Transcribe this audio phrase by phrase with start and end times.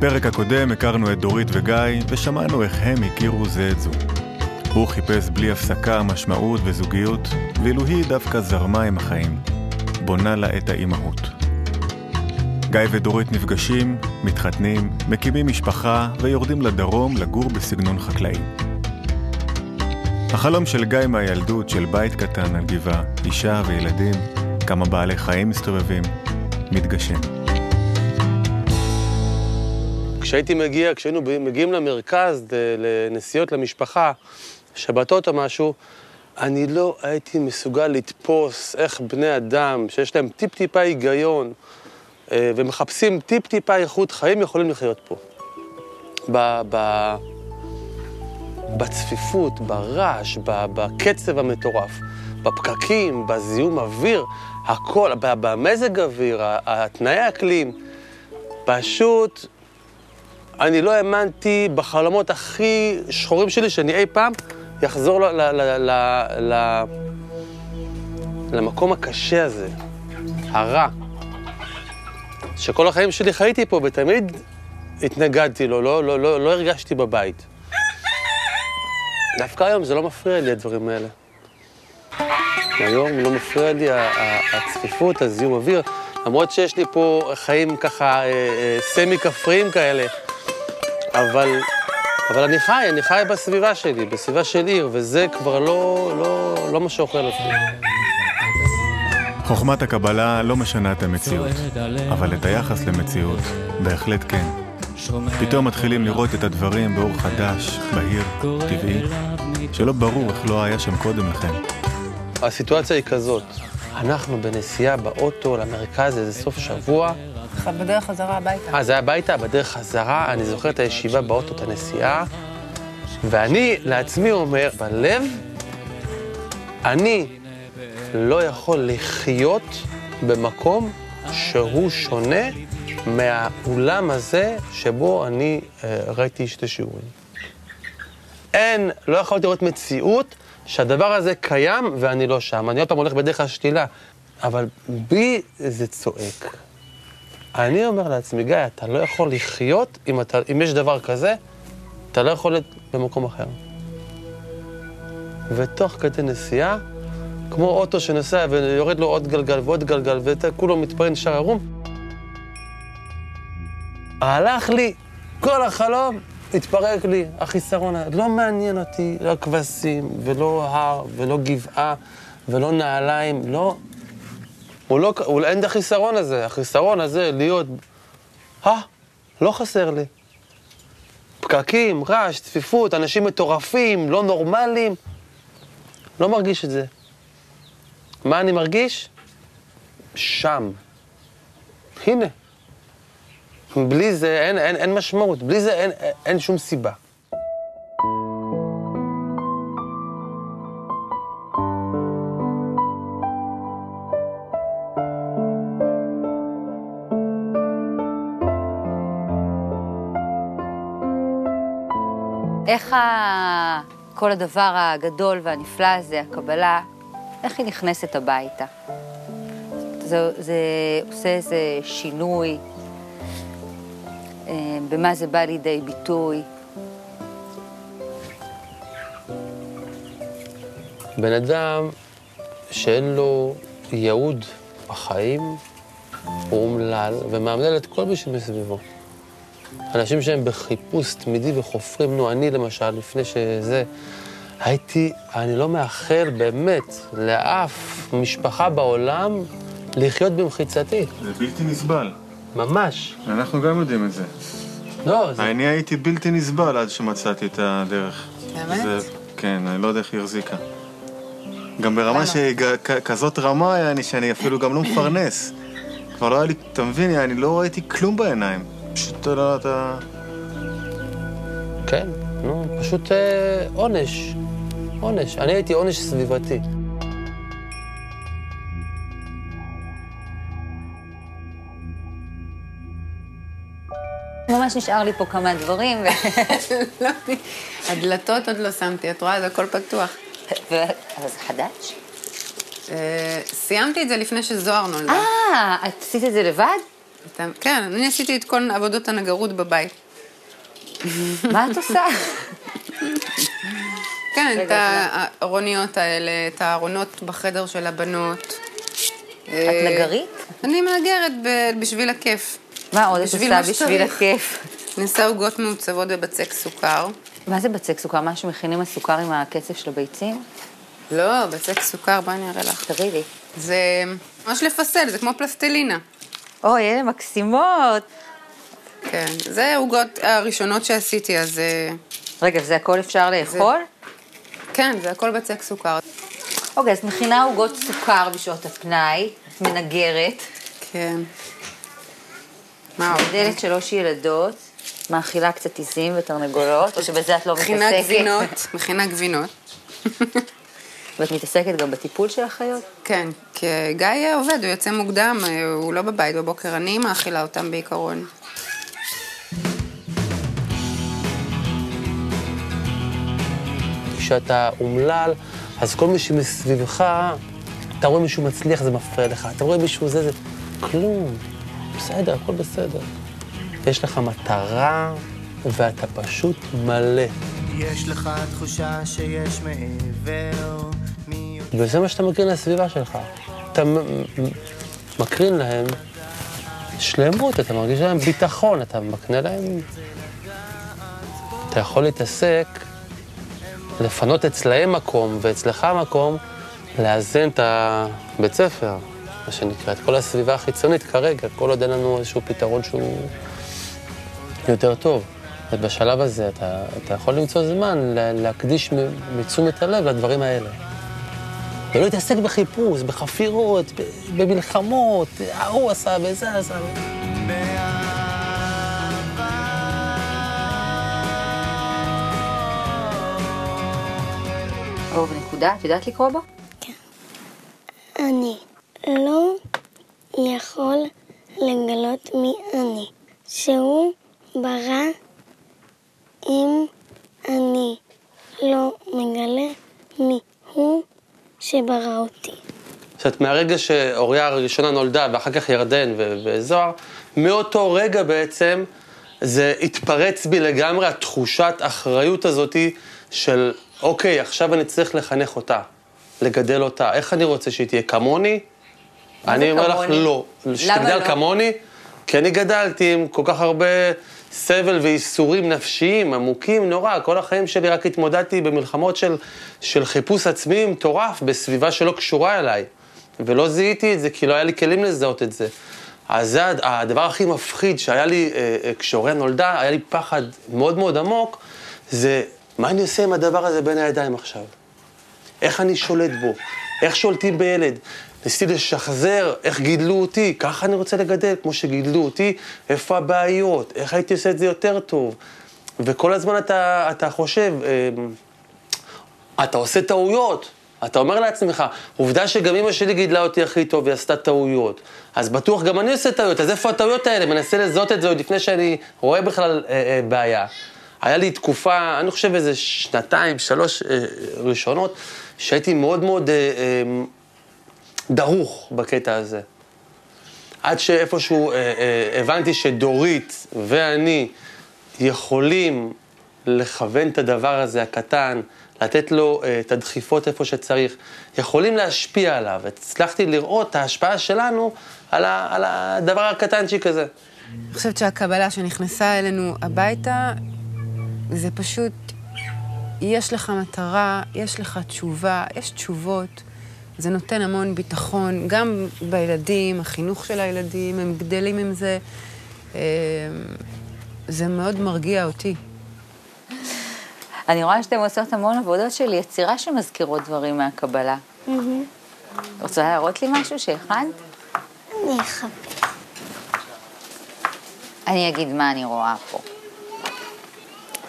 [0.00, 3.90] בפרק הקודם הכרנו את דורית וגיא, ושמענו איך הם הכירו זה את זו.
[4.74, 7.28] הוא חיפש בלי הפסקה משמעות וזוגיות,
[7.62, 9.38] ואילו היא דווקא זרמה עם החיים,
[10.04, 11.20] בונה לה את האימהות.
[12.70, 18.38] גיא ודורית נפגשים, מתחתנים, מקימים משפחה ויורדים לדרום לגור בסגנון חקלאי.
[20.32, 24.14] החלום של גיא מהילדות של בית קטן על גבעה, אישה וילדים,
[24.66, 26.02] כמה בעלי חיים מסתובבים,
[26.72, 27.20] מתגשם.
[30.20, 32.46] כשהייתי מגיע, כשהיינו מגיעים למרכז,
[32.78, 34.12] לנסיעות למשפחה,
[34.74, 35.74] שבתות או משהו,
[36.38, 41.52] אני לא הייתי מסוגל לתפוס איך בני אדם, שיש להם טיפ-טיפה היגיון,
[42.32, 45.16] אה, ומחפשים טיפ-טיפה איכות חיים, יכולים לחיות פה.
[46.32, 47.14] ב, ב,
[48.76, 51.90] בצפיפות, ברעש, בקצב המטורף,
[52.42, 54.24] בפקקים, בזיהום אוויר,
[54.66, 57.72] הכל, במזג אוויר, התנאי האקלים,
[58.64, 59.46] פשוט,
[60.60, 64.32] אני לא האמנתי בחלומות הכי שחורים שלי שאני אי פעם
[64.82, 65.90] יחזור ל, ל, ל, ל,
[66.40, 66.84] ל,
[68.52, 69.68] למקום הקשה הזה,
[70.50, 70.88] הרע,
[72.56, 74.36] שכל החיים שלי חייתי פה ותמיד
[75.02, 77.46] התנגדתי לו, לא, לא, לא, לא הרגשתי בבית.
[79.38, 81.08] דווקא היום זה לא מפריע לי, הדברים האלה.
[82.78, 83.88] היום לא מפריע לי
[84.52, 85.82] הצפיפות, הזיהום אוויר,
[86.26, 90.06] למרות שיש לי פה חיים ככה אה, אה, סמי-כפריים כאלה,
[91.14, 91.48] אבל,
[92.30, 96.80] אבל אני חי, אני חי בסביבה שלי, בסביבה של עיר, וזה כבר לא, לא, לא
[96.80, 97.42] מה שאוכל אותי.
[99.44, 101.50] חוכמת הקבלה לא משנה את המציאות,
[102.12, 103.38] אבל את היחס למציאות,
[103.82, 104.44] בהחלט כן.
[105.40, 109.02] פתאום מתחילים לראות את הדברים באור חדש, בהיר, טבעי,
[109.72, 111.52] שלא ברור איך לא היה שם קודם לכן.
[112.42, 113.42] הסיטואציה היא כזאת,
[113.96, 117.12] אנחנו בנסיעה באוטו למרכז איזה סוף שבוע.
[117.78, 118.74] בדרך חזרה הביתה.
[118.74, 119.36] אה, זה היה הביתה?
[119.36, 122.24] בדרך חזרה, אני זוכר את הישיבה באוטו, את הנסיעה,
[123.24, 125.22] ואני לעצמי אומר, בלב,
[126.84, 127.26] אני
[128.14, 129.82] לא יכול לחיות
[130.26, 130.92] במקום
[131.32, 132.46] שהוא שונה
[133.06, 137.20] מהאולם הזה שבו אני אה, ראיתי שתי שיעורים.
[138.54, 140.34] אין, לא יכולתי לראות מציאות
[140.66, 142.70] שהדבר הזה קיים ואני לא שם.
[142.70, 143.86] אני עוד פעם הולך בדרך השתילה,
[144.42, 146.56] אבל בי זה צועק.
[147.54, 151.34] אני אומר לעצמי, גיא, אתה לא יכול לחיות אם, אתה, אם יש דבר כזה,
[152.12, 153.44] אתה לא יכול להיות במקום אחר.
[155.56, 156.78] ותוך כדי נסיעה,
[157.50, 161.82] כמו אוטו שנוסע ויורד לו עוד גלגל ועוד גלגל, וכולו מתפרן שער ערום.
[164.20, 164.94] הלך לי,
[165.40, 166.18] כל החלום
[166.54, 171.94] התפרק לי, החיסרון, לא מעניין אותי, לא כבשים, ולא הר, ולא גבעה,
[172.48, 173.76] ולא נעליים, לא...
[174.90, 177.66] הוא לא, הוא, אין את החיסרון הזה, החיסרון הזה להיות...
[178.66, 178.80] אה,
[179.40, 180.04] לא חסר לי.
[181.40, 184.94] פקקים, רעש, צפיפות, אנשים מטורפים, לא נורמליים.
[186.20, 186.84] לא מרגיש את זה.
[188.24, 189.08] מה אני מרגיש?
[190.14, 190.70] שם.
[192.06, 192.26] הנה.
[193.76, 195.90] בלי זה אין, אין, אין משמעות, בלי זה אין,
[196.26, 196.92] אין שום סיבה.
[212.80, 213.80] איך ה...
[214.14, 216.80] כל הדבר הגדול והנפלא הזה, הקבלה,
[217.44, 218.64] איך היא נכנסת הביתה?
[219.98, 220.54] זה, זה
[221.10, 222.58] עושה איזה שינוי,
[224.48, 226.42] אה, במה זה בא לידי ביטוי.
[231.18, 231.88] בן אדם
[232.70, 233.54] שאין לו
[233.92, 234.44] ייעוד
[234.88, 235.40] בחיים,
[236.50, 238.78] הוא אומלל ומאמלל את כל מי שמסביבו.
[239.94, 243.82] אנשים שהם בחיפוש תמידי וחופרים, נו, אני למשל, לפני שזה,
[244.60, 249.32] הייתי, אני לא מאחל באמת לאף משפחה בעולם
[249.96, 251.06] לחיות במחיצתי.
[251.22, 252.10] זה בלתי נסבל.
[252.56, 253.16] ממש.
[253.28, 254.24] אנחנו גם יודעים את זה.
[255.06, 255.42] לא, זה...
[255.42, 258.26] אני הייתי בלתי נסבל עד שמצאתי את הדרך.
[258.54, 258.82] באמת?
[258.82, 258.98] זה,
[259.36, 260.56] כן, אני לא יודע איך היא החזיקה.
[261.80, 265.52] גם ברמה שכזאת רמה היה אני שאני אפילו גם לא מפרנס.
[266.16, 268.79] כבר לא היה לי, אתה מבין, אני לא ראיתי כלום בעיניים.
[268.94, 269.98] פשוט אתה לא, אתה...
[271.86, 272.08] כן,
[272.42, 274.34] נו, פשוט אה, עונש.
[275.00, 275.36] עונש.
[275.38, 276.60] אני הייתי עונש סביבתי.
[284.48, 285.98] ממש נשאר לי פה כמה דברים.
[286.02, 286.06] ו...
[287.00, 287.08] לא,
[287.88, 289.40] הדלתות עוד לא שמתי, את רואה?
[289.40, 290.10] זה הכל פתוח.
[290.70, 291.94] אבל זה חדש?
[292.90, 295.12] אה, סיימתי את זה לפני שזוהר נולדה.
[295.12, 296.78] אה, את עשית את זה לבד?
[297.26, 299.92] אתה- כן, אני עשיתי את כל עבודות הנגרות בבית.
[301.52, 302.04] מה את עושה?
[304.34, 308.54] כן, את הארוניות האלה, את הארונות בחדר של הבנות.
[309.44, 310.28] את אה, נגרית?
[310.64, 311.32] אני מנגרת
[311.80, 312.58] בשביל הכיף.
[312.92, 314.02] מה עוד את עושה בשביל.
[314.02, 314.58] הכיף?
[314.98, 317.08] אני עושה עוגות מעוצבות בבצק סוכר.
[317.46, 318.20] מה זה בצק סוכר?
[318.20, 320.42] מה שמכינים הסוכר עם הקצף של הביצים?
[321.10, 322.84] לא, בצק סוכר, בואי אני אראה לך.
[322.92, 323.22] תראי לי.
[323.56, 323.76] זה
[324.46, 325.98] ממש לפסל, זה כמו פלסטלינה.
[326.64, 328.02] אוי, אלה מקסימות.
[329.10, 331.90] כן, זה העוגות הראשונות שעשיתי, אז אה,
[332.42, 333.76] רגע, וזה הכל אפשר לאכול?
[334.72, 335.98] כן, זה הכל בצק סוכר.
[336.76, 340.42] אוקיי, אז מכינה עוגות סוכר בשעות הפנאי, את מנגרת,
[340.92, 341.16] כן.
[342.98, 343.22] מה עוד?
[343.22, 344.54] מגדלת שלוש ילדות,
[345.10, 347.70] מאכילה קצת עיזים ותרנגולות, או שבזה את לא מתעסקת?
[347.70, 349.50] מכינה גבינות, מכינה גבינות.
[351.20, 352.82] ואת מתעסקת גם בטיפול של החיות?
[353.04, 355.38] כן, כי גיא עובד, הוא יוצא מוקדם,
[355.74, 358.26] הוא לא בבית בבוקר, אני מאכילה אותם בעיקרון.
[364.18, 365.32] כשאתה אומלל,
[365.80, 367.04] אז כל מי שמסביבך,
[367.98, 369.48] אתה רואה מישהו מצליח, זה מפריע לך.
[369.56, 370.30] אתה רואה מישהו זה, זה...
[370.80, 371.36] כלום.
[371.96, 373.00] בסדר, הכל בסדר.
[373.86, 375.14] יש לך מטרה,
[375.64, 377.22] ואתה פשוט מלא.
[377.78, 380.90] יש לך תחושה שיש מעבר.
[381.74, 383.18] וזה מה שאתה מקרין לסביבה שלך.
[383.72, 383.82] אתה
[385.20, 385.84] מקרין להם
[386.98, 389.62] שלמות, אתה מרגיש להם ביטחון, אתה מקנה להם...
[391.70, 392.66] אתה יכול להתעסק,
[394.00, 396.36] לפנות אצלהם מקום ואצלך מקום,
[396.98, 398.96] לאזן את הבית ספר,
[399.46, 403.16] מה שנקרא, את כל הסביבה החיצונית כרגע, כל עוד אין לנו איזשהו פתרון שהוא
[404.68, 405.22] יותר טוב.
[405.72, 408.90] ובשלב הזה אתה, אתה יכול למצוא זמן לה- להקדיש
[409.38, 410.70] מתשומת הלב לדברים האלה.
[411.94, 413.86] ולא להתעסק בחיפוש, בחפירות,
[414.36, 416.78] במלחמות, ההוא עשה וזה עשה.
[425.16, 426.40] או בנקודה, את יודעת לקרוא בו?
[428.18, 428.56] אני
[429.06, 429.54] לא
[430.38, 430.98] יכול
[431.56, 433.06] לגלות מי אני,
[433.48, 434.12] שהוא
[434.54, 435.04] ברא
[436.48, 436.86] אם
[437.48, 437.96] אני
[438.62, 439.72] לא מגלה
[440.18, 440.40] מי
[440.74, 441.02] הוא
[441.60, 442.50] שברא אותי.
[443.16, 446.90] זאת אומרת, מהרגע שאוריה הראשונה נולדה, ואחר כך ירדן וזוהר,
[447.36, 448.84] מאותו רגע בעצם
[449.40, 452.94] זה התפרץ בי לגמרי התחושת אחריות הזאתי
[453.30, 453.72] של,
[454.02, 455.80] אוקיי, עכשיו אני צריך לחנך אותה,
[456.42, 457.12] לגדל אותה.
[457.12, 458.60] איך אני רוצה שהיא תהיה כמוני?
[459.48, 460.24] אני אומר לך, כמוני?
[460.24, 460.44] לא.
[460.66, 461.24] למה שתגדל לא?
[461.24, 461.72] כמוני,
[462.26, 463.86] כי אני גדלתי עם כל כך הרבה
[464.52, 467.18] סבל וייסורים נפשיים עמוקים נורא.
[467.24, 469.36] כל החיים שלי רק התמודדתי במלחמות של,
[469.80, 472.84] של חיפוש עצמי מטורף, בסביבה שלא קשורה אליי.
[473.40, 475.68] ולא זיהיתי את זה, כי לא היה לי כלים לזהות את זה.
[476.28, 480.42] אז זה הד- הדבר הכי מפחיד שהיה לי אה, אה, כשהוריה נולדה, היה לי פחד
[480.72, 481.58] מאוד מאוד עמוק,
[482.10, 482.42] זה
[482.78, 484.62] מה אני עושה עם הדבר הזה בין הידיים עכשיו?
[485.62, 486.54] איך אני שולט בו?
[487.02, 487.98] איך שולטים בילד?
[488.44, 492.56] ניסיתי לשחזר איך גידלו אותי, ככה אני רוצה לגדל, כמו שגידלו אותי,
[492.88, 495.34] איפה הבעיות, איך הייתי עושה את זה יותר טוב.
[496.00, 500.70] וכל הזמן אתה, אתה חושב, אה, אתה עושה טעויות.
[501.04, 501.84] אתה אומר לעצמך,
[502.16, 505.00] עובדה שגם אמא שלי גידלה אותי הכי טוב, היא עשתה טעויות.
[505.34, 507.46] אז בטוח גם אני עושה טעויות, אז איפה הטעויות האלה?
[507.46, 510.66] מנסה לזהות את זה עוד לפני שאני רואה בכלל אה, אה, בעיה.
[511.22, 514.18] היה לי תקופה, אני חושב איזה שנתיים, שלוש אה,
[514.56, 515.14] ראשונות,
[515.58, 517.02] שהייתי מאוד מאוד אה, אה,
[518.30, 519.60] דרוך בקטע הזה.
[520.82, 524.48] עד שאיפשהו אה, אה, הבנתי שדורית ואני
[525.20, 526.12] יכולים
[526.66, 528.60] לכוון את הדבר הזה הקטן,
[529.02, 531.16] לתת לו אה, את הדחיפות איפה שצריך,
[531.58, 532.82] יכולים להשפיע עליו.
[532.86, 534.92] הצלחתי לראות את ההשפעה שלנו
[535.30, 537.26] על, ה, על הדבר הקטנצ'יק הזה.
[537.86, 540.52] אני חושבת שהקבלה שנכנסה אלינו הביתה,
[541.50, 542.12] זה פשוט,
[543.20, 546.62] יש לך מטרה, יש לך תשובה, יש תשובות.
[547.20, 552.18] זה נותן המון ביטחון, גם בילדים, החינוך של הילדים, הם גדלים עם זה.
[552.94, 553.00] אה,
[554.48, 555.74] זה מאוד מרגיע אותי.
[557.68, 561.36] אני רואה שאתם עושות המון עבודות של יצירה שמזכירות דברים מהקבלה.
[562.80, 564.34] רוצה להראות לי משהו שהכנת?
[565.24, 566.00] אני אחפש.
[568.26, 569.58] אני אגיד מה אני רואה פה.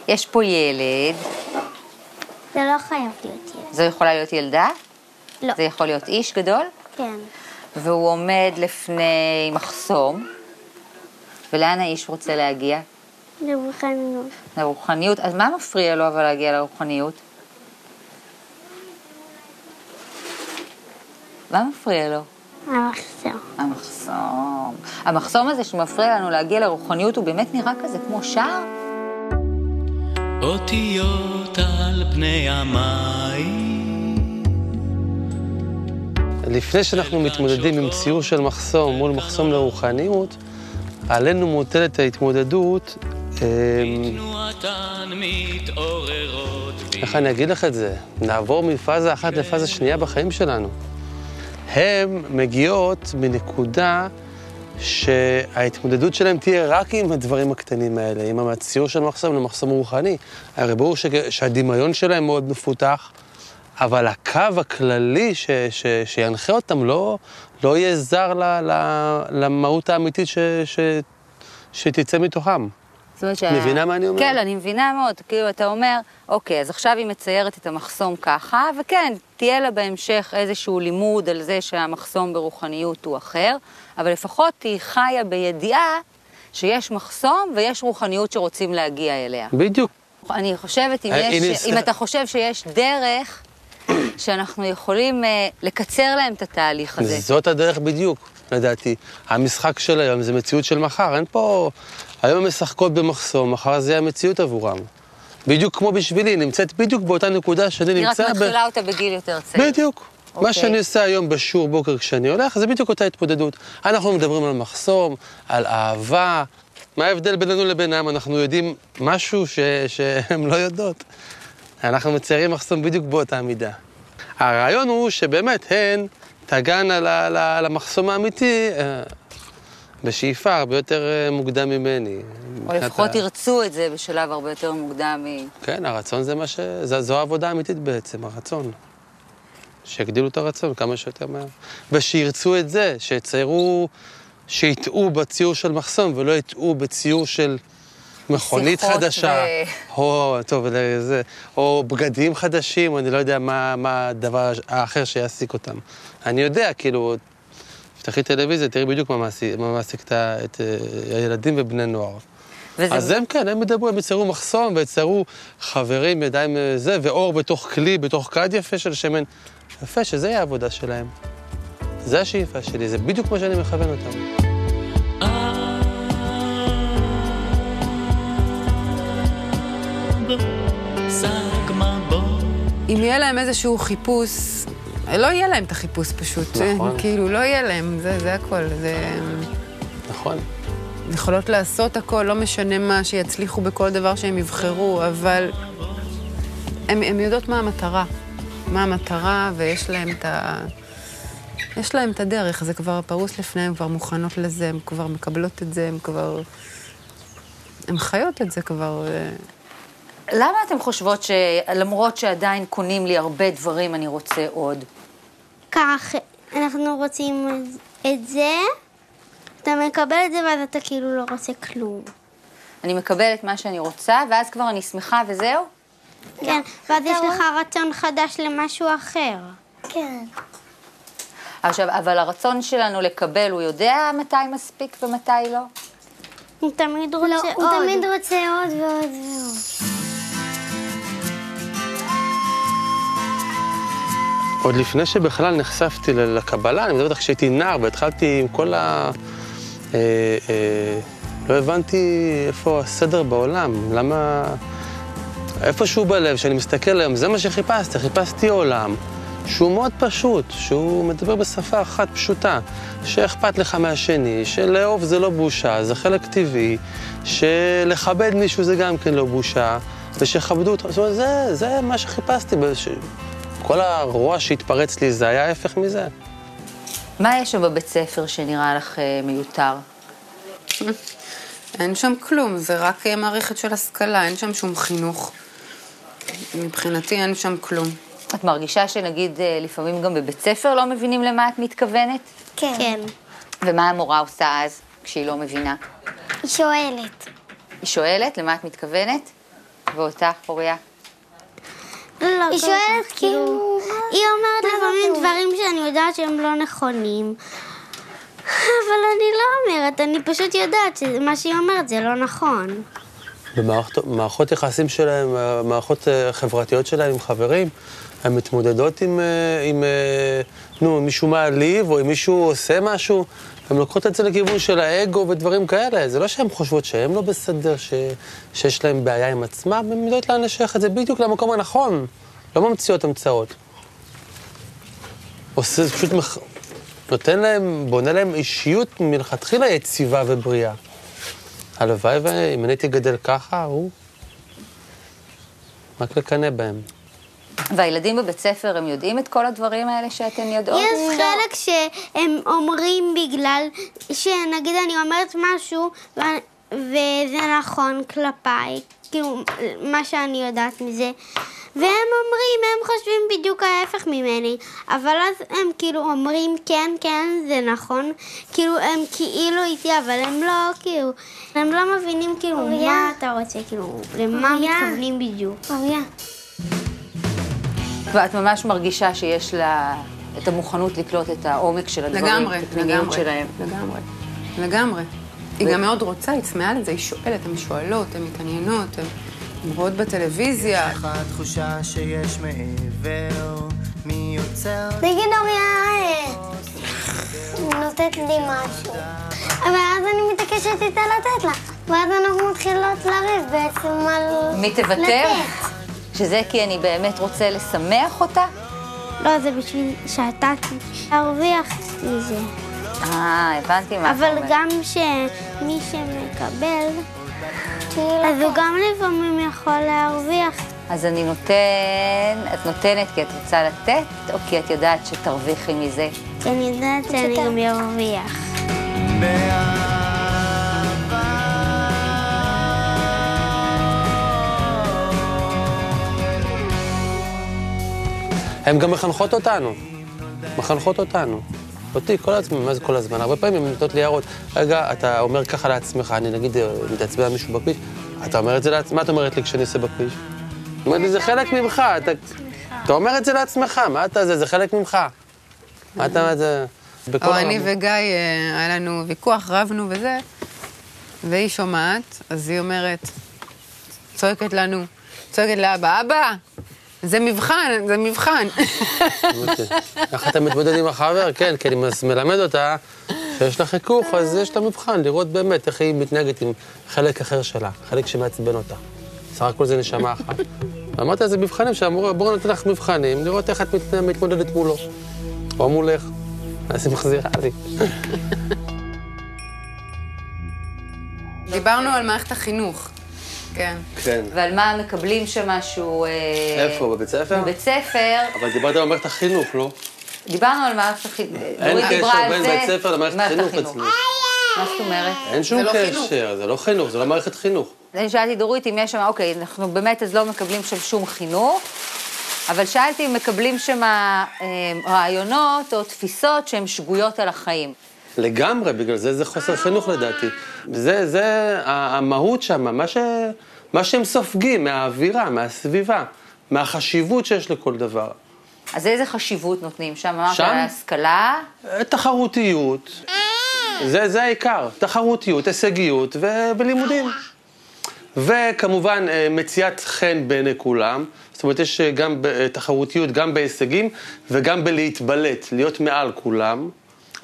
[0.08, 1.16] יש פה ילד,
[2.54, 3.74] זה לא חייב להיות ילד.
[3.74, 4.70] זו יכולה להיות ילדה,
[5.42, 5.54] לא.
[5.58, 6.66] זה יכול להיות איש גדול,
[6.98, 7.16] כן.
[7.76, 10.28] והוא עומד לפני מחסום,
[11.54, 12.80] ולאן האיש רוצה להגיע?
[13.42, 14.26] לרוחניות.
[14.58, 15.20] לרוחניות.
[15.20, 17.14] אז מה מפריע לו אבל להגיע לרוחניות?
[21.52, 22.22] מה מפריע לו?
[22.68, 23.40] המחסום.
[23.58, 24.76] המחסום.
[25.04, 28.64] המחסום הזה שמפריע לנו להגיע לרוחניות, הוא באמת נראה כזה כמו שער?
[30.42, 33.71] אותיות על פני המים.
[36.52, 40.38] לפני שאנחנו מתמודדים עם ציור של מחסום מול מחסום לרוחניות,
[41.10, 42.98] עלינו מוטלת ההתמודדות,
[46.92, 47.02] בי.
[47.02, 47.96] איך אני אגיד לך את זה?
[48.22, 50.70] נעבור מפאזה אחת לפאזה שנייה בחיים שלנו.
[51.74, 54.08] הן מגיעות מנקודה
[54.80, 60.18] שההתמודדות שלהם תהיה רק עם הדברים הקטנים האלה, עם הציור של מחסום למחסום רוחני.
[60.58, 61.06] הרי ברור ש...
[61.30, 63.12] שהדמיון שלהם מאוד מפותח,
[63.80, 65.50] אבל הקו הכללי ש...
[65.70, 65.86] ש...
[66.06, 67.18] שינחה אותם לא,
[67.64, 68.44] לא יהיה זר ל...
[68.44, 68.72] ל...
[69.30, 70.38] למהות האמיתית ש...
[70.66, 70.80] ש...
[71.74, 72.68] שתצא מתוכם.
[73.16, 74.20] זאת אומרת מבינה מה אני אומר?
[74.20, 75.22] כן, אני מבינה מאוד.
[75.28, 76.00] כאילו, אתה אומר,
[76.30, 81.42] אוקיי, אז עכשיו היא מציירת את המחסום ככה, וכן, תהיה לה בהמשך איזשהו לימוד על
[81.42, 83.58] זה שהמחסום ברוחניות הוא אחר,
[83.98, 86.00] אבל לפחות היא חיה בידיעה
[86.54, 89.48] שיש מחסום ויש רוחניות שרוצים להגיע אליה.
[89.54, 89.92] בדיוק.
[90.30, 91.66] אני חושבת, אם, אה, יש.
[91.66, 93.44] אם אתה חושב שיש דרך
[94.18, 97.20] שאנחנו יכולים אה, לקצר להם את התהליך הזה.
[97.20, 98.96] זאת הדרך בדיוק, לדעתי.
[99.30, 101.70] המשחק של היום זה מציאות של מחר, אין פה...
[102.22, 104.78] היום הן משחקות במחסום, מחר זה יהיה המציאות עבורם.
[105.48, 109.40] בדיוק כמו בשבילי, נמצאת בדיוק באותה נקודה שאני היא רק נמצא מתחילה אותה בגיל יותר
[109.40, 109.70] צעיר.
[109.70, 110.06] בדיוק.
[110.36, 110.48] אוקיי.
[110.48, 113.58] מה שאני עושה היום בשיעור בוקר כשאני הולך, זה בדיוק אותה התמודדות.
[113.86, 115.16] אנחנו מדברים על מחסום,
[115.50, 116.44] על אהבה.
[116.98, 118.10] מה ההבדל בינינו לבינם?
[118.10, 119.60] אנחנו יודעים משהו ש...
[119.88, 121.04] שהן לא יודעות.
[121.84, 123.72] אנחנו מציירים מחסום בדיוק באותה מידה.
[124.40, 126.08] הרעיון הוא שבאמת הן
[126.46, 127.00] תגענה
[127.62, 129.04] למחסום האמיתי אה,
[130.04, 132.20] בשאיפה הרבה יותר אה, מוקדם ממני.
[132.68, 135.48] או לפחות ה- ירצו את זה בשלב הרבה יותר מוקדם מ...
[135.64, 136.60] כן, הרצון זה מה ש...
[136.84, 138.72] זו, זו העבודה האמיתית בעצם, הרצון.
[139.84, 141.46] שיגדילו את הרצון כמה שיותר מהר.
[141.92, 143.90] ושירצו את זה, שיציירו,
[144.48, 147.58] שיטעו בציור של מחסום ולא יטעו בציור של
[148.32, 149.46] מכונית חדשה.
[149.94, 150.66] ו- או, טוב,
[151.00, 151.22] זה,
[151.58, 155.76] או בגדים חדשים, או אני לא יודע מה, מה הדבר האחר שיעסיק אותם.
[156.26, 157.16] אני יודע, כאילו,
[157.98, 162.18] תפתחי טלוויזיה, תראי בדיוק מה מעסיק, מה מעסיק את, את אה, הילדים ובני נוער.
[162.80, 162.96] וזה...
[162.96, 165.26] אז הם כן, הם ידברו, הם יצרו מחסום ויצרו
[165.60, 169.24] חברים, ידיים אה, זה, ואור בתוך כלי, בתוך כד יפה של שמן.
[169.84, 171.08] יפה, שזה יהיה העבודה שלהם.
[172.06, 174.41] זה השאיפה שלי, זה בדיוק מה שאני מכוון אותם.
[182.94, 184.30] אם יהיה להם איזשהו חיפוש,
[185.08, 186.58] לא יהיה להם את החיפוש פשוט.
[186.58, 186.96] נכון.
[186.98, 188.68] כאילו, לא יהיה להם, זה, זה הכל.
[188.68, 189.20] זה...
[190.10, 190.38] נכון.
[191.14, 195.52] יכולות לעשות הכל, לא משנה מה, שיצליחו בכל דבר שהם יבחרו, אבל
[196.90, 198.06] הם, הם יודעות מה המטרה.
[198.68, 200.66] מה המטרה, ויש להם את ה...
[201.78, 205.74] יש להם את הדרך, זה כבר פרוס לפניהם, כבר מוכנות לזה, הן כבר מקבלות את
[205.74, 206.42] זה, הן כבר...
[207.88, 209.06] הן חיות את זה כבר.
[210.34, 214.84] למה אתם חושבות שלמרות שעדיין קונים לי הרבה דברים, אני רוצה עוד?
[215.72, 216.16] כך,
[216.56, 217.66] אנחנו רוצים
[218.02, 218.56] את זה,
[219.62, 222.02] אתה מקבל את זה ואז אתה כאילו לא רוצה כלום.
[222.84, 225.66] אני מקבלת מה שאני רוצה, ואז כבר אני שמחה וזהו?
[226.38, 229.38] כן, ואז יש לך רצון חדש למשהו אחר.
[229.84, 230.26] כן.
[231.64, 235.60] עכשיו, אבל הרצון שלנו לקבל, הוא יודע מתי מספיק ומתי לא?
[236.60, 237.66] הוא תמיד רוצה עוד.
[237.66, 240.01] הוא תמיד רוצה עוד ועוד ועוד.
[244.64, 249.12] עוד לפני שבכלל נחשפתי לקבלה, אני מדבר איתך כשהייתי נער והתחלתי עם כל ה...
[249.94, 250.00] אה,
[250.50, 251.00] אה,
[251.50, 254.44] לא הבנתי איפה הסדר בעולם, למה...
[255.62, 258.96] איפשהו בלב, כשאני מסתכל היום, זה מה שחיפשתי, חיפשתי עולם
[259.46, 262.60] שהוא מאוד פשוט, שהוא מדבר בשפה אחת פשוטה,
[263.06, 266.78] שאכפת לך מהשני, שלאהוב זה לא בושה, זה חלק טבעי,
[267.24, 269.78] שלכבד מישהו זה גם כן לא בושה,
[270.20, 272.56] ושיכבדו אותך, זאת אומרת, זה, זה מה שחיפשתי.
[273.72, 276.08] כל הרוע שהתפרץ לי, זה היה ההפך מזה.
[277.20, 279.74] מה יש שם בבית ספר שנראה לך אה, מיותר?
[281.80, 285.32] אין שם כלום, זה רק אה, מערכת של השכלה, אין שם שום חינוך.
[286.56, 287.88] מבחינתי אין שם כלום.
[288.36, 292.22] את מרגישה שנגיד אה, לפעמים גם בבית ספר לא מבינים למה את מתכוונת?
[292.56, 292.74] כן.
[292.78, 293.00] כן.
[293.66, 295.76] ומה המורה עושה אז, כשהיא לא מבינה?
[296.44, 297.26] היא שואלת.
[297.82, 299.30] היא שואלת למה את מתכוונת?
[299.96, 300.76] ואותך, אוריה?
[302.22, 303.80] היא שואלת כאילו...
[304.12, 307.36] היא אומרת לפעמים דברים שאני יודעת שהם לא נכונים.
[308.82, 312.84] אבל אני לא אומרת, אני פשוט יודעת שמה שהיא אומרת זה לא נכון.
[313.58, 317.70] במערכות יחסים שלהם, מערכות אה, חברתיות שלהם עם חברים,
[318.24, 320.42] הן מתמודדות עם, אה, עם, אה,
[320.82, 323.26] נו, מישהו מעליב, או אם מישהו עושה משהו,
[323.70, 326.10] הן לוקחות את זה לכיוון של האגו ודברים כאלה.
[326.10, 327.94] זה לא שהן חושבות שהן לא בסדר, ש,
[328.54, 332.06] שיש להן בעיה עם עצמם, הן יודעות לאן לשייך את זה בדיוק למקום הנכון.
[332.56, 333.54] לא ממציאות המצאות.
[335.56, 336.38] עושה, פשוט מח...
[337.12, 340.74] נותן להם, בונה להם אישיות מלכתחילה יציבה ובריאה.
[341.78, 343.90] הלוואי ואם אני הייתי גדל ככה, הוא...
[346.02, 346.82] רק לקנא בהם.
[347.76, 350.82] והילדים בבית ספר, הם יודעים את כל הדברים האלה שאתן יודעות?
[350.82, 353.68] יש חלק שהם אומרים בגלל
[354.12, 356.22] שנגיד אני אומרת משהו ו-
[356.72, 358.80] וזה נכון כלפיי,
[359.12, 359.38] כאילו,
[359.82, 361.12] מה שאני יודעת מזה.
[361.76, 361.84] והם
[362.24, 364.58] אומרים, הם חושבים בדיוק ההפך ממני,
[364.90, 368.12] אבל אז הם כאילו אומרים, כן, כן, זה נכון,
[368.54, 371.10] כאילו, הם כאילו איתי, אבל הם לא, כאילו,
[371.56, 372.92] הם לא מבינים, כאילו, אוריה.
[372.92, 374.72] מה אתה רוצה, כאילו, למה אוריה.
[374.72, 375.56] מתכוונים בדיוק.
[375.70, 376.00] אוריה,
[378.14, 379.96] ואת ממש מרגישה שיש לה
[380.38, 383.14] את המוכנות לקלוט את העומק של הדברים, לגמרי, את הפנימיות.
[383.14, 383.48] שלהם.
[383.60, 384.00] לגמרי.
[384.60, 385.04] לגמרי.
[385.60, 389.94] היא גם מאוד רוצה, היא צמאה לזה, היא שואלת, הן שואלות, הן מתעניינות, הן רואות
[389.94, 390.90] בטלוויזיה.
[390.92, 393.58] יש לך תחושה שיש מעבר,
[394.06, 395.62] מי יוצר תגיד אוריה,
[395.98, 398.94] אה, נותנת לי משהו.
[399.64, 401.52] אבל אז אני מתעקשת איתה לתת לה.
[401.88, 404.56] ואז אנחנו מתחילות לריב בעצם על...
[404.56, 404.94] מי תוותר?
[405.02, 405.81] לתת.
[406.16, 408.46] שזה כי אני באמת רוצה לשמח אותה?
[409.24, 410.54] לא, זה בשביל שאתה
[411.10, 412.38] תרוויח מזה.
[413.04, 414.50] אה, הבנתי מה את אבל אומרת.
[414.50, 416.88] גם שמי שמקבל,
[418.26, 420.56] אז הוא גם לפעמים יכול להרוויח.
[420.90, 426.10] אז אני נותן, את נותנת כי את רוצה לתת, או כי את יודעת שתרוויחי מזה?
[426.44, 428.38] כי אני יודעת שאני גם ארוויח.
[438.72, 439.74] הן גם מחנכות אותנו.
[440.58, 441.42] מחנכות אותנו.
[441.96, 443.22] אותי כל הזמן, מה זה כל הזמן?
[443.22, 444.24] הרבה פעמים הן נותנות לי הערות.
[444.56, 447.78] רגע, אתה אומר ככה לעצמך, אני נגיד אה, מתעצבן על מישהו בכביש,
[448.26, 450.14] אתה אומר את זה לעצמך, מה את אומרת לי כשאני עושה בכביש?
[450.14, 452.12] היא אומרת לי, זה חלק ממך, אתה...
[452.86, 454.38] אתה אומר את זה לעצמך, מה אתה זה?
[454.38, 454.98] זה חלק ממך.
[455.96, 456.36] מה אתה...
[456.36, 456.66] זה...
[457.08, 457.60] בכל או אני.
[457.64, 460.18] וגיא, אה, היה לנו ויכוח, רבנו וזה,
[461.24, 463.10] והיא שומעת, אז היא אומרת,
[464.16, 464.86] צועקת לנו,
[465.32, 466.34] צועקת לאבא, אבא,
[467.04, 468.48] זה מבחן, זה מבחן.
[469.38, 469.66] אוקיי.
[470.14, 471.34] איך אתה מתמודד עם החבר?
[471.34, 472.76] כן, כי אני מלמד אותה
[473.38, 476.52] שיש לה חיכוך, אז יש לה מבחן, לראות באמת איך היא מתנהגת עם
[476.90, 478.76] חלק אחר שלה, חלק שמעצבן אותה.
[479.34, 480.36] סך הכל זה נשמה אחת.
[480.98, 484.78] ואמרתי, זה מבחנים שאמרו, בואו ניתן לך מבחנים, לראות איך את מת- מתמודדת מולו,
[485.60, 486.04] או מולך.
[486.70, 487.52] אז היא מחזירה לי.
[491.52, 492.90] דיברנו על מערכת החינוך.
[493.56, 493.78] כן.
[494.04, 494.22] כן.
[494.34, 496.06] ועל מה מקבלים שם משהו...
[496.06, 496.10] אה,
[496.58, 497.42] איפה, בבית ספר?
[497.42, 498.20] בבית ספר.
[498.40, 499.70] אבל דיברת על מערכת החינוך, לא?
[500.28, 501.42] דיברנו על מערכת החינוך.
[501.42, 502.44] אין קשר בין.
[502.44, 503.82] בית ספר למערכת החינוך אצלי.
[504.58, 505.16] מה זאת אומרת?
[505.32, 507.68] אין שום לא קשר, זה לא חינוך, זה לא מערכת חינוך.
[507.96, 511.62] אני שאלתי דורית אם יש שם, אוקיי, אנחנו באמת אז לא מקבלים שם שום חינוך,
[512.50, 514.26] אבל שאלתי אם מקבלים שם אה,
[514.86, 517.74] רעיונות או תפיסות שהן שגויות על החיים.
[518.18, 520.28] לגמרי, בגלל זה זה חוסר חינוך לדעתי.
[520.74, 522.98] זה, זה המהות שם, מה, ש,
[523.74, 526.04] מה שהם סופגים מהאווירה, מהסביבה,
[526.52, 528.12] מהחשיבות שיש לכל דבר.
[528.74, 530.10] אז איזה חשיבות נותנים שם?
[530.10, 530.44] אמרת שם?
[530.44, 533.02] על ההשכלה, אה, תחרותיות,
[533.86, 537.06] זה, זה העיקר, תחרותיות, הישגיות ו, ולימודים.
[538.18, 541.06] וכמובן, אה, מציאת חן בעיני כולם.
[541.34, 543.90] זאת אומרת, יש אה, גם אה, תחרותיות, גם בהישגים
[544.32, 546.70] וגם בלהתבלט, להיות מעל כולם,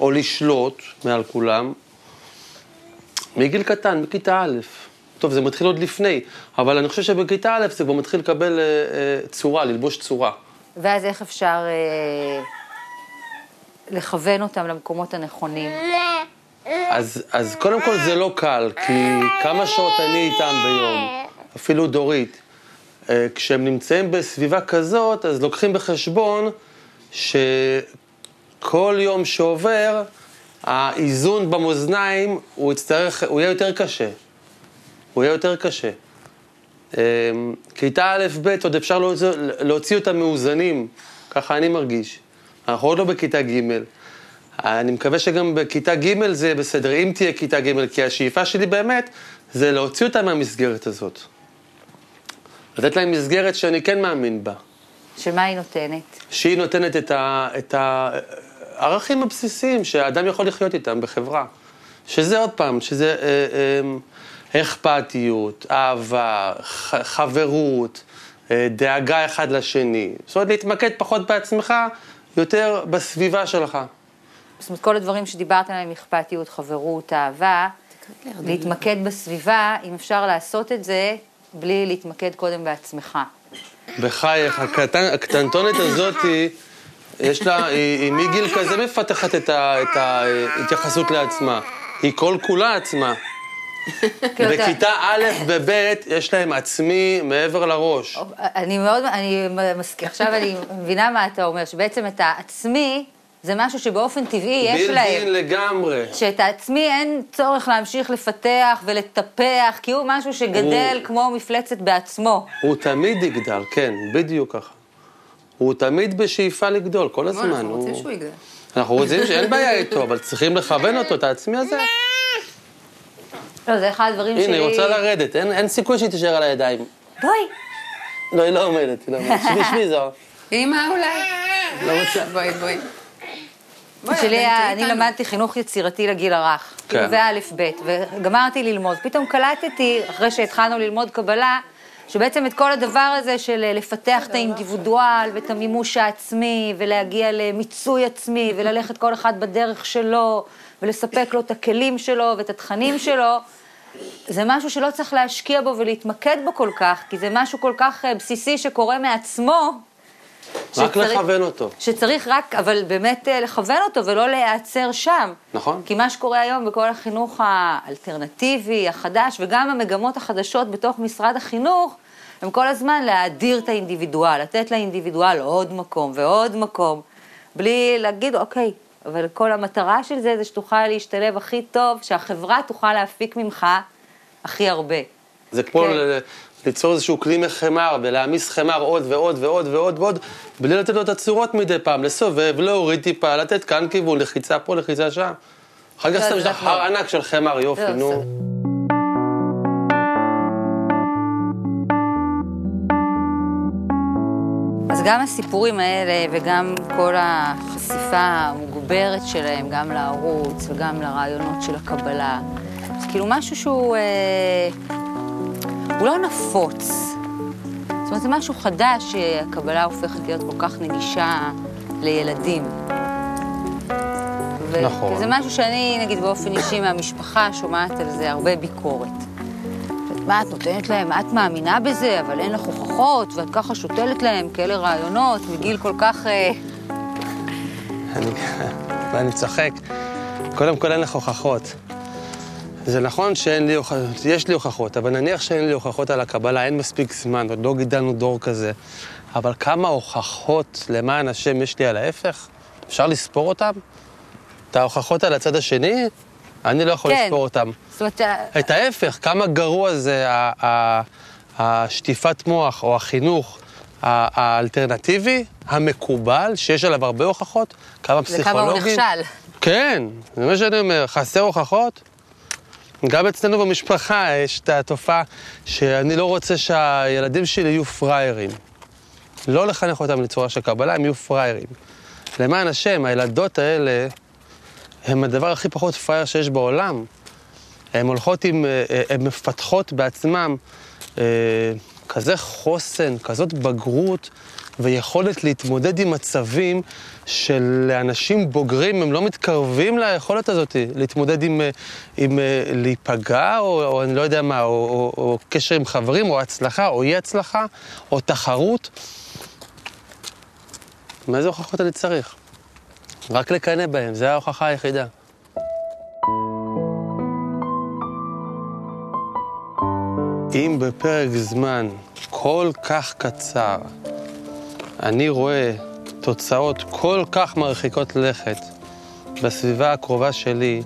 [0.00, 1.72] או לשלוט מעל כולם.
[3.36, 4.58] מגיל קטן, מכיתה א'.
[5.18, 6.20] טוב, זה מתחיל עוד לפני,
[6.58, 10.32] אבל אני חושב שבכיתה א' זה כבר מתחיל לקבל אה, אה, צורה, ללבוש צורה.
[10.76, 12.42] ואז איך אפשר אה,
[13.90, 15.70] לכוון אותם למקומות הנכונים?
[16.90, 18.92] אז, אז קודם כל זה לא קל, כי
[19.42, 22.40] כמה שעות אני איתם ביום, אפילו דורית,
[23.10, 26.50] אה, כשהם נמצאים בסביבה כזאת, אז לוקחים בחשבון
[28.60, 30.02] שכל יום שעובר,
[30.62, 34.08] האיזון במאזניים, הוא יצטרך, הוא יהיה יותר קשה.
[35.14, 35.90] הוא יהיה יותר קשה.
[36.98, 37.02] אה,
[37.74, 39.28] כיתה א'-ב' עוד אפשר להוציא,
[39.60, 40.86] להוציא אותם מאוזנים,
[41.30, 42.18] ככה אני מרגיש.
[42.68, 43.60] אנחנו עוד לא בכיתה ג'.
[44.64, 49.10] אני מקווה שגם בכיתה ג' זה בסדר, אם תהיה כיתה ג', כי השאיפה שלי באמת
[49.52, 51.20] זה להוציא אותם מהמסגרת הזאת.
[52.78, 54.52] לתת להם מסגרת שאני כן מאמין בה,
[55.18, 56.02] שמה היא נותנת?
[56.30, 61.44] שהיא נותנת את, ה, את הערכים הבסיסיים שהאדם יכול לחיות איתם בחברה.
[62.06, 63.46] שזה עוד פעם, שזה אה,
[64.54, 68.02] אה, אכפתיות, אהבה, ח- חברות,
[68.50, 70.14] אה, דאגה אחד לשני.
[70.26, 71.74] זאת אומרת, להתמקד פחות בעצמך,
[72.36, 73.78] יותר בסביבה שלך.
[74.60, 77.68] זאת אומרת, כל הדברים שדיברת עליהם, אכפתיות, חברות, אהבה,
[78.44, 81.16] להתמקד בסביבה, אם אפשר לעשות את זה
[81.54, 83.18] בלי להתמקד קודם בעצמך.
[84.00, 84.60] בחייך,
[85.12, 86.48] הקטנטונת הזאתי,
[87.20, 91.60] יש לה, היא, היא מגיל כזה מפתחת את, ה, את ההתייחסות לעצמה.
[92.02, 93.14] היא כל כולה עצמה.
[94.24, 95.70] אתה- בכיתה א' וב'
[96.06, 98.18] יש להם עצמי מעבר לראש.
[98.38, 103.04] אני מאוד, אני מסכים, עכשיו אני מבינה מה אתה אומר, שבעצם את העצמי,
[103.48, 105.28] זה משהו שבאופן טבעי יש בילדין להם.
[105.28, 106.04] לגמרי.
[106.14, 110.62] שאת העצמי אין צורך להמשיך לפתח ולטפח, כי הוא משהו שגדל
[110.94, 112.46] הוא- כמו מפלצת בעצמו.
[112.62, 114.70] הוא תמיד יגדל, כן, בדיוק ככה.
[115.58, 117.50] הוא תמיד בשאיפה לגדול, כל הזמן.
[117.50, 118.28] אנחנו רוצים הוא- שהוא יגדל.
[118.76, 121.78] אנחנו רוצים שאין בעיה איתו, אבל צריכים לכוון אותו, את העצמי הזה.
[123.68, 124.54] לא, זה אחד הדברים הנה, שלי...
[124.56, 126.84] היא רוצה לרדת, אין אין סיכוי שהיא תישאר על הידיים.
[127.22, 127.32] בואי.
[128.32, 129.40] לא, היא לא עומדת, היא לא עומדת.
[129.42, 130.10] שבי, שבי, זוהר.
[130.52, 131.06] אמא אולי.
[131.86, 132.24] לא רוצה.
[132.32, 132.76] בואי, בואי.
[134.20, 134.84] שלי, היה- איתנו.
[134.84, 136.74] אני למדתי חינוך יצירתי לגיל הרך.
[136.88, 136.98] כן.
[136.98, 138.96] כאילו, ואלף בית, וגמרתי ללמוד.
[139.02, 141.60] פתאום קלטתי, אחרי שהתחלנו ללמוד קבלה,
[142.08, 148.04] שבעצם את כל הדבר הזה של אה, לפתח את האינדיבידואל ואת המימוש העצמי, ולהגיע למיצוי
[148.04, 150.44] עצמי, וללכת כל אחד בדרך שלו,
[150.82, 153.36] ולספק לו את הכלים שלו ואת התכנים שלו,
[154.26, 158.04] זה משהו שלא צריך להשקיע בו ולהתמקד בו כל כך, כי זה משהו כל כך
[158.04, 159.72] אה, בסיסי שקורה מעצמו.
[160.56, 161.70] רק שצריך- לכוון אותו.
[161.78, 165.32] שצריך רק, אבל באמת אה, לכוון אותו ולא להיעצר שם.
[165.54, 165.82] נכון.
[165.86, 171.96] כי מה שקורה היום בכל החינוך האלטרנטיבי, החדש, וגם המגמות החדשות בתוך משרד החינוך,
[172.42, 177.00] הם כל הזמן להאדיר את האינדיבידואל, לתת לאינדיבידואל עוד מקום ועוד מקום,
[177.56, 178.72] בלי להגיד, אוקיי,
[179.06, 183.66] אבל כל המטרה של זה זה שתוכל להשתלב הכי טוב, שהחברה תוכל להפיק ממך
[184.44, 184.94] הכי הרבה.
[185.52, 186.18] זה כמו כן.
[186.68, 190.18] ליצור איזשהו כלי מחמר ולהעמיס חמר עוד ועוד ועוד ועוד ועוד,
[190.60, 194.76] בלי לתת לו את הצורות מדי פעם, לסובב, להוריד טיפה, לתת כאן כיוון, לחיצה פה,
[194.76, 195.32] לחיצה שם.
[196.00, 196.62] אחר כך סתם יש לך.
[196.62, 198.08] הר ענק של חמר, יופי, לא, נו.
[198.08, 198.22] בסדר.
[204.90, 212.40] אז גם הסיפורים האלה וגם כל החשיפה המוגברת שלהם, גם לערוץ וגם לרעיונות של הקבלה,
[213.00, 214.68] זה כאילו משהו שהוא אה,
[215.98, 216.88] הוא לא נפוץ.
[217.88, 221.38] זאת אומרת, זה משהו חדש שהקבלה הופכת להיות כל כך נגישה
[222.02, 222.62] לילדים.
[224.70, 225.12] ו- נכון.
[225.12, 229.08] וזה משהו שאני, נגיד, באופן אישי מהמשפחה, שומעת על זה הרבה ביקורת.
[230.26, 234.48] מה, את נותנת להם, את מאמינה בזה, אבל אין לך הוכחות, ואת ככה שותלת להם
[234.54, 236.26] כאלה רעיונות מגיל כל כך...
[236.26, 236.50] אה,
[238.16, 238.30] אני-
[239.12, 239.70] ואני צוחק.
[240.54, 241.62] קודם כל אין לך הוכחות.
[242.88, 246.64] זה נכון שאין לי הוכחות, יש לי הוכחות, אבל נניח שאין לי הוכחות על הקבלה,
[246.64, 248.72] אין מספיק זמן, עוד לא גידלנו דור כזה.
[249.34, 252.48] אבל כמה הוכחות למען השם יש לי על ההפך?
[252.88, 253.72] אפשר לספור אותם?
[254.70, 256.04] את ההוכחות על הצד השני?
[256.64, 257.24] אני לא יכול כן.
[257.24, 257.70] לספור אותם.
[257.90, 260.26] זאת אומרת, אה, את ההפך, כמה גרוע זה
[261.58, 263.58] השטיפת מוח או החינוך
[264.02, 269.00] האלטרנטיבי, המקובל, שיש עליו הרבה הוכחות, כמה זה כמה הוא פסיכולוגים.
[269.00, 269.22] נכשל.
[269.60, 270.02] כן,
[270.36, 272.02] זה מה שאני אומר, חסר הוכחות?
[273.06, 275.22] גם אצלנו במשפחה יש את התופעה
[275.64, 278.50] שאני לא רוצה שהילדים שלי יהיו פראיירים.
[279.48, 281.66] לא לחנך אותם לצורה של קבלה, הם יהיו פראיירים.
[282.40, 284.08] למען השם, הילדות האלה
[285.04, 287.04] הם הדבר הכי פחות פראייר שיש בעולם.
[287.94, 290.56] הן הולכות עם, אה, אה, הן מפתחות בעצמם
[291.18, 291.24] אה,
[292.08, 294.30] כזה חוסן, כזאת בגרות
[294.80, 296.82] ויכולת להתמודד עם מצבים
[297.26, 301.70] שלאנשים בוגרים הם לא מתקרבים ליכולת הזאת, להתמודד עם, אה,
[302.16, 306.30] עם אה, להיפגע, או, או אני לא יודע מה, או, או, או קשר עם חברים,
[306.30, 307.66] או הצלחה, או אי הצלחה,
[308.12, 308.90] או תחרות.
[311.28, 312.34] מאיזה הוכחות אני צריך?
[313.30, 315.06] רק לקנא בהם, זו ההוכחה היחידה.
[320.54, 321.88] אם בפרק זמן
[322.30, 323.76] כל כך קצר
[325.02, 325.72] אני רואה
[326.20, 328.56] תוצאות כל כך מרחיקות לכת
[329.42, 330.82] בסביבה הקרובה שלי,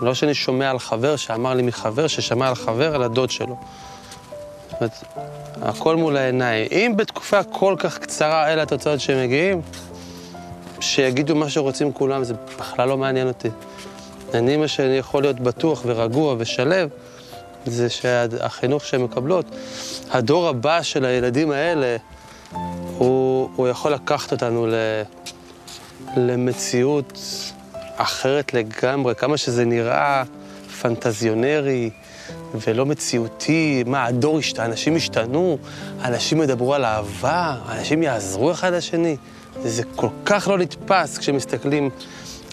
[0.00, 3.56] לא שאני שומע על חבר שאמר לי מחבר ששמע על חבר על הדוד שלו.
[4.70, 4.92] זאת אומרת,
[5.62, 6.66] הכל מול העיניים.
[6.72, 9.60] אם בתקופה כל כך קצרה אלה התוצאות שהם מגיעים,
[10.80, 13.48] שיגידו מה שרוצים כולם, זה בכלל לא מעניין אותי.
[14.34, 16.88] אני, מה שאני יכול להיות בטוח ורגוע ושלב,
[17.66, 19.46] זה שהחינוך שהן מקבלות,
[20.10, 21.96] הדור הבא של הילדים האלה,
[22.98, 24.74] הוא, הוא יכול לקחת אותנו ל,
[26.16, 27.18] למציאות
[27.96, 30.22] אחרת לגמרי, כמה שזה נראה
[30.80, 31.90] פנטזיונרי
[32.54, 35.58] ולא מציאותי, מה, הדור השתנה, אנשים השתנו,
[36.04, 39.16] אנשים ידברו על אהבה, אנשים יעזרו אחד לשני.
[39.62, 41.90] זה כל כך לא נתפס כשמסתכלים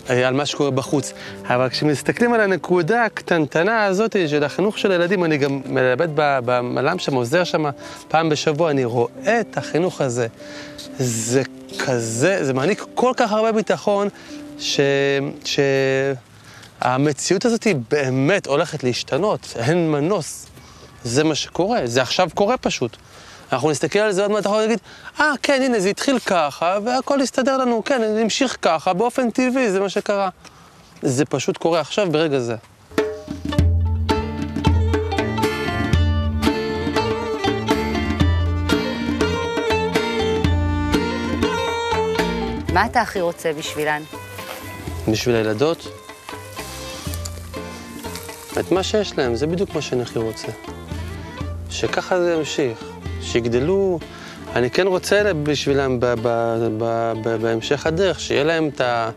[0.10, 1.13] על מה שקורה בחוץ.
[1.43, 7.13] אבל כשמסתכלים על הנקודה הקטנטנה הזאת של החינוך של הילדים, אני גם מלמד במל"ם שם,
[7.13, 7.65] עוזר שם
[8.08, 10.28] פעם בשבוע, אני רואה את החינוך הזה.
[10.98, 11.41] זה
[11.86, 14.08] כזה, זה מעניק כל כך הרבה ביטחון,
[14.60, 14.80] ש...
[15.45, 15.60] ש...
[16.82, 20.45] המציאות הזאת היא באמת הולכת להשתנות, אין מנוס.
[21.04, 22.98] זה מה שקורה, זה עכשיו קורה פשוט.
[23.52, 24.80] אנחנו נסתכל על זה עוד מעט, אנחנו נגיד,
[25.20, 29.72] אה, כן, הנה, זה התחיל ככה, והכל יסתדר לנו, כן, זה המשיך ככה, באופן טבעי,
[29.72, 30.30] זה מה שקרה.
[31.02, 32.56] זה פשוט קורה עכשיו, ברגע זה.
[42.74, 44.02] מה אתה הכי רוצה בשבילן?
[45.08, 45.88] בשביל הילדות?
[48.60, 50.48] את מה שיש להם, זה בדיוק מה שאני הכי רוצה.
[51.70, 52.84] שככה זה ימשיך,
[53.21, 53.99] שיגדלו,
[54.55, 59.10] אני כן רוצה בשבילם ב- ב- ב- בהמשך הדרך, שיהיה להם את, ה-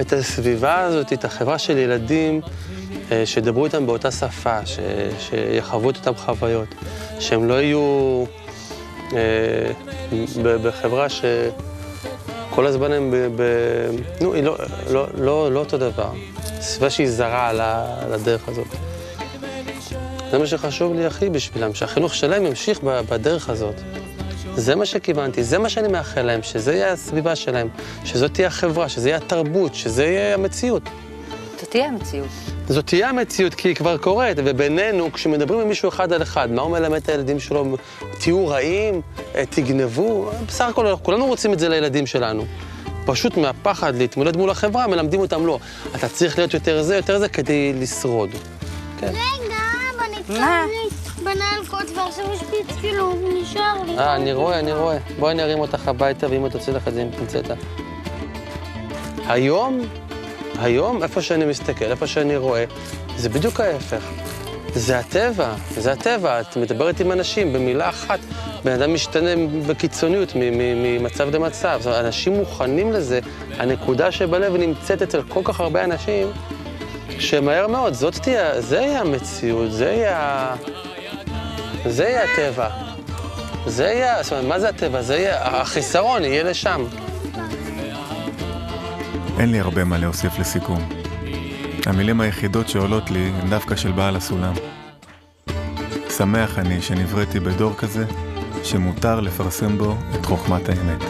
[0.00, 2.40] את הסביבה הזאת, את החברה של ילדים,
[3.12, 4.78] אה, שידברו איתם באותה שפה, ש-
[5.18, 6.68] שיחוו את אותן חוויות,
[7.18, 8.24] שהם לא יהיו
[9.12, 9.18] אה,
[10.42, 13.16] בחברה שכל הזמן הם ב...
[13.42, 14.56] ב- נו, היא לא,
[14.90, 16.08] לא, לא, לא אותו דבר.
[16.60, 17.50] סביבה שהיא זרה
[18.14, 18.66] הדרך הזאת.
[20.34, 23.74] זה מה שחשוב לי הכי בשבילם, שהחינוך שלהם ימשיך בדרך הזאת.
[24.54, 27.68] זה מה שכיוונתי, זה מה שאני מאחל להם, שזה יהיה הסביבה שלהם,
[28.04, 30.82] שזאת תהיה החברה, שזה יהיה התרבות, שזה יהיה המציאות.
[31.60, 32.28] זאת תהיה המציאות.
[32.68, 36.62] זאת תהיה המציאות, כי היא כבר קורית, ובינינו, כשמדברים עם מישהו אחד על אחד, מה
[36.62, 37.76] הוא מלמד את הילדים שלו?
[38.20, 39.00] תהיו רעים,
[39.34, 42.44] אה, תגנבו, בסך הכל אנחנו כולנו רוצים את זה לילדים שלנו.
[43.06, 45.58] פשוט מהפחד להתמודד מול החברה, מלמדים אותם לא.
[45.94, 48.30] אתה צריך להיות יותר זה, יותר זה, כדי לשרוד.
[49.00, 49.06] כן.
[49.06, 49.43] רגע,
[50.28, 50.64] מה?
[51.96, 52.40] ועכשיו יש
[52.80, 53.98] כאילו, נשאר לי.
[53.98, 54.98] אה, אני רואה, אני רואה.
[55.18, 57.54] בואי אני ארים אותך הביתה, ואמא תוציא לך את זה עם פינצטה.
[59.26, 59.80] היום,
[60.58, 62.64] היום, איפה שאני מסתכל, איפה שאני רואה,
[63.16, 64.10] זה בדיוק ההפך.
[64.74, 66.40] זה הטבע, זה הטבע.
[66.40, 68.18] את מדברת עם אנשים במילה אחת,
[68.64, 69.30] בן אדם משתנה
[69.66, 71.78] בקיצוניות ממצב למצב.
[71.80, 73.20] זאת אומרת, אנשים מוכנים לזה.
[73.58, 76.28] הנקודה שבלב נמצאת אצל כל כך הרבה אנשים,
[77.18, 80.54] שמהר מאוד, זאת תהיה, זה יהיה המציאות, זה יהיה,
[81.86, 82.68] זה יהיה הטבע.
[83.66, 85.02] זה יהיה, זאת אומרת, מה זה הטבע?
[85.02, 86.84] זה יהיה, החיסרון יהיה לשם.
[89.38, 90.88] אין לי הרבה מה להוסיף לסיכום.
[91.86, 94.54] המילים היחידות שעולות לי הן דווקא של בעל הסולם.
[96.16, 98.04] שמח אני שנבראתי בדור כזה,
[98.62, 101.04] שמותר לפרסם בו את חוכמת האמת.